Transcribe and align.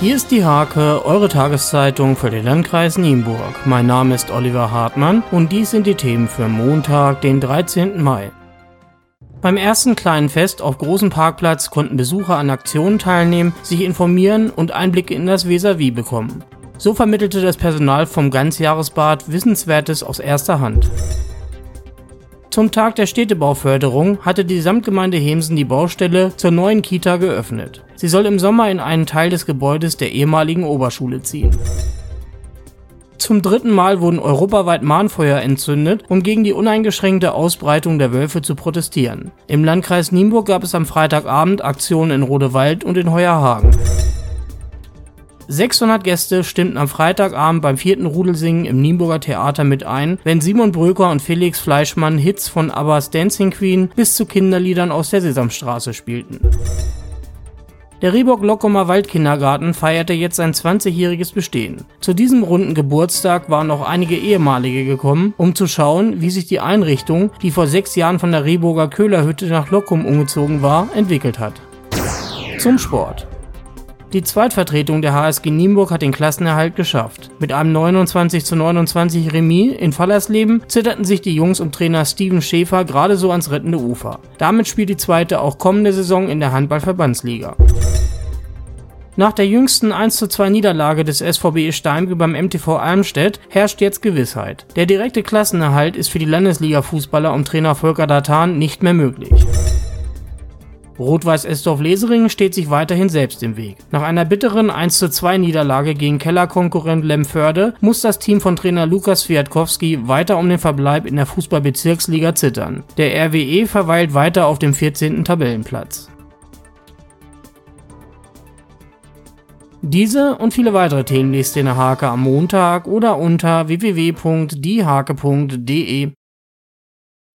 Hier 0.00 0.14
ist 0.14 0.30
die 0.30 0.44
Hake, 0.44 1.04
eure 1.04 1.28
Tageszeitung 1.28 2.14
für 2.14 2.30
den 2.30 2.44
Landkreis 2.44 2.98
Nienburg. 2.98 3.66
Mein 3.66 3.88
Name 3.88 4.14
ist 4.14 4.30
Oliver 4.30 4.70
Hartmann 4.70 5.24
und 5.32 5.50
dies 5.50 5.72
sind 5.72 5.88
die 5.88 5.96
Themen 5.96 6.28
für 6.28 6.46
Montag, 6.46 7.20
den 7.22 7.40
13. 7.40 8.00
Mai. 8.00 8.30
Beim 9.40 9.56
ersten 9.56 9.96
kleinen 9.96 10.28
Fest 10.28 10.62
auf 10.62 10.78
großem 10.78 11.10
Parkplatz 11.10 11.70
konnten 11.70 11.96
Besucher 11.96 12.36
an 12.36 12.48
Aktionen 12.48 13.00
teilnehmen, 13.00 13.52
sich 13.62 13.80
informieren 13.80 14.50
und 14.50 14.70
Einblicke 14.70 15.14
in 15.14 15.26
das 15.26 15.48
Vis-à-vis 15.48 15.92
bekommen. 15.92 16.44
So 16.76 16.94
vermittelte 16.94 17.42
das 17.42 17.56
Personal 17.56 18.06
vom 18.06 18.30
Ganzjahresbad 18.30 19.32
Wissenswertes 19.32 20.04
aus 20.04 20.20
erster 20.20 20.60
Hand. 20.60 20.88
Zum 22.58 22.72
Tag 22.72 22.96
der 22.96 23.06
Städtebauförderung 23.06 24.18
hatte 24.22 24.44
die 24.44 24.60
Samtgemeinde 24.60 25.16
Hemsen 25.16 25.54
die 25.54 25.64
Baustelle 25.64 26.32
zur 26.36 26.50
neuen 26.50 26.82
Kita 26.82 27.14
geöffnet. 27.14 27.84
Sie 27.94 28.08
soll 28.08 28.26
im 28.26 28.40
Sommer 28.40 28.68
in 28.68 28.80
einen 28.80 29.06
Teil 29.06 29.30
des 29.30 29.46
Gebäudes 29.46 29.96
der 29.96 30.10
ehemaligen 30.10 30.64
Oberschule 30.64 31.22
ziehen. 31.22 31.56
Zum 33.16 33.42
dritten 33.42 33.70
Mal 33.70 34.00
wurden 34.00 34.18
europaweit 34.18 34.82
Mahnfeuer 34.82 35.38
entzündet, 35.40 36.02
um 36.08 36.24
gegen 36.24 36.42
die 36.42 36.52
uneingeschränkte 36.52 37.32
Ausbreitung 37.32 38.00
der 38.00 38.12
Wölfe 38.12 38.42
zu 38.42 38.56
protestieren. 38.56 39.30
Im 39.46 39.62
Landkreis 39.62 40.10
Nienburg 40.10 40.46
gab 40.46 40.64
es 40.64 40.74
am 40.74 40.84
Freitagabend 40.84 41.64
Aktionen 41.64 42.10
in 42.10 42.22
Rodewald 42.24 42.82
und 42.82 42.96
in 42.96 43.12
Heuerhagen. 43.12 43.70
600 45.50 46.04
Gäste 46.04 46.44
stimmten 46.44 46.76
am 46.76 46.88
Freitagabend 46.88 47.62
beim 47.62 47.78
vierten 47.78 48.04
Rudelsingen 48.04 48.66
im 48.66 48.82
Nienburger 48.82 49.18
Theater 49.18 49.64
mit 49.64 49.82
ein, 49.82 50.18
wenn 50.22 50.42
Simon 50.42 50.72
Bröker 50.72 51.10
und 51.10 51.22
Felix 51.22 51.58
Fleischmann 51.58 52.18
Hits 52.18 52.48
von 52.48 52.70
Abbas 52.70 53.08
Dancing 53.10 53.50
Queen 53.50 53.88
bis 53.96 54.14
zu 54.14 54.26
Kinderliedern 54.26 54.92
aus 54.92 55.08
der 55.08 55.22
Sesamstraße 55.22 55.94
spielten. 55.94 56.40
Der 58.02 58.12
Rehbock 58.12 58.42
Lockumer 58.42 58.88
Waldkindergarten 58.88 59.72
feierte 59.72 60.12
jetzt 60.12 60.36
sein 60.36 60.52
20-jähriges 60.52 61.32
Bestehen. 61.32 61.78
Zu 62.00 62.12
diesem 62.12 62.42
runden 62.42 62.74
Geburtstag 62.74 63.48
waren 63.48 63.70
auch 63.70 63.88
einige 63.88 64.16
ehemalige 64.16 64.84
gekommen, 64.84 65.32
um 65.38 65.54
zu 65.54 65.66
schauen, 65.66 66.20
wie 66.20 66.30
sich 66.30 66.46
die 66.46 66.60
Einrichtung, 66.60 67.30
die 67.42 67.50
vor 67.50 67.66
sechs 67.66 67.96
Jahren 67.96 68.18
von 68.18 68.32
der 68.32 68.44
Rehburger 68.44 68.88
Köhlerhütte 68.88 69.46
nach 69.46 69.70
Lockum 69.70 70.04
umgezogen 70.04 70.60
war, 70.60 70.88
entwickelt 70.94 71.38
hat. 71.38 71.54
Zum 72.58 72.78
Sport. 72.78 73.26
Die 74.14 74.22
Zweitvertretung 74.22 75.02
der 75.02 75.12
HSG 75.12 75.50
Nienburg 75.50 75.90
hat 75.90 76.00
den 76.00 76.12
Klassenerhalt 76.12 76.76
geschafft. 76.76 77.30
Mit 77.40 77.52
einem 77.52 77.72
29 77.72 78.42
zu 78.42 78.56
29 78.56 79.34
Remis 79.34 79.76
in 79.76 79.92
Fallersleben 79.92 80.62
zitterten 80.66 81.04
sich 81.04 81.20
die 81.20 81.34
Jungs 81.34 81.60
um 81.60 81.72
Trainer 81.72 82.06
Steven 82.06 82.40
Schäfer 82.40 82.86
gerade 82.86 83.18
so 83.18 83.30
ans 83.30 83.50
rettende 83.50 83.76
Ufer. 83.76 84.20
Damit 84.38 84.66
spielt 84.66 84.88
die 84.88 84.96
zweite 84.96 85.42
auch 85.42 85.58
kommende 85.58 85.92
Saison 85.92 86.30
in 86.30 86.40
der 86.40 86.52
Handballverbandsliga. 86.52 87.54
Nach 89.16 89.32
der 89.32 89.46
jüngsten 89.46 89.92
1 89.92 90.16
zu 90.16 90.26
2 90.26 90.48
Niederlage 90.48 91.04
des 91.04 91.18
SVB 91.18 91.72
Steinby 91.72 92.14
beim 92.14 92.32
MTV 92.32 92.78
Almstedt 92.78 93.40
herrscht 93.50 93.82
jetzt 93.82 94.00
Gewissheit. 94.00 94.64
Der 94.76 94.86
direkte 94.86 95.22
Klassenerhalt 95.22 95.96
ist 95.96 96.08
für 96.08 96.18
die 96.18 96.24
Landesliga-Fußballer 96.24 97.34
um 97.34 97.44
Trainer 97.44 97.74
Volker 97.74 98.06
Datan 98.06 98.58
nicht 98.58 98.82
mehr 98.82 98.94
möglich. 98.94 99.44
Rot-Weiß 100.98 101.44
Esdorf-Leseringen 101.44 102.28
steht 102.30 102.54
sich 102.54 102.70
weiterhin 102.70 103.08
selbst 103.08 103.42
im 103.42 103.56
Weg. 103.56 103.76
Nach 103.90 104.02
einer 104.02 104.24
bitteren 104.24 104.70
1:2 104.70 105.38
Niederlage 105.38 105.94
gegen 105.94 106.18
Kellerkonkurrent 106.18 107.04
Lemförde 107.04 107.74
muss 107.80 108.00
das 108.00 108.18
Team 108.18 108.40
von 108.40 108.56
Trainer 108.56 108.86
Lukas 108.86 109.22
Fiatkowski 109.22 110.08
weiter 110.08 110.38
um 110.38 110.48
den 110.48 110.58
Verbleib 110.58 111.06
in 111.06 111.16
der 111.16 111.26
Fußball-Bezirksliga 111.26 112.34
zittern. 112.34 112.82
Der 112.96 113.26
RWE 113.28 113.66
verweilt 113.66 114.14
weiter 114.14 114.46
auf 114.46 114.58
dem 114.58 114.74
14. 114.74 115.24
Tabellenplatz. 115.24 116.08
Diese 119.80 120.36
und 120.36 120.52
viele 120.52 120.74
weitere 120.74 121.04
Themen 121.04 121.32
lest 121.32 121.54
ihr 121.54 121.60
in 121.60 121.66
der 121.66 121.76
Hake 121.76 122.08
am 122.08 122.22
Montag 122.22 122.88
oder 122.88 123.16
unter 123.16 123.68
www.diehake.de. 123.68 124.58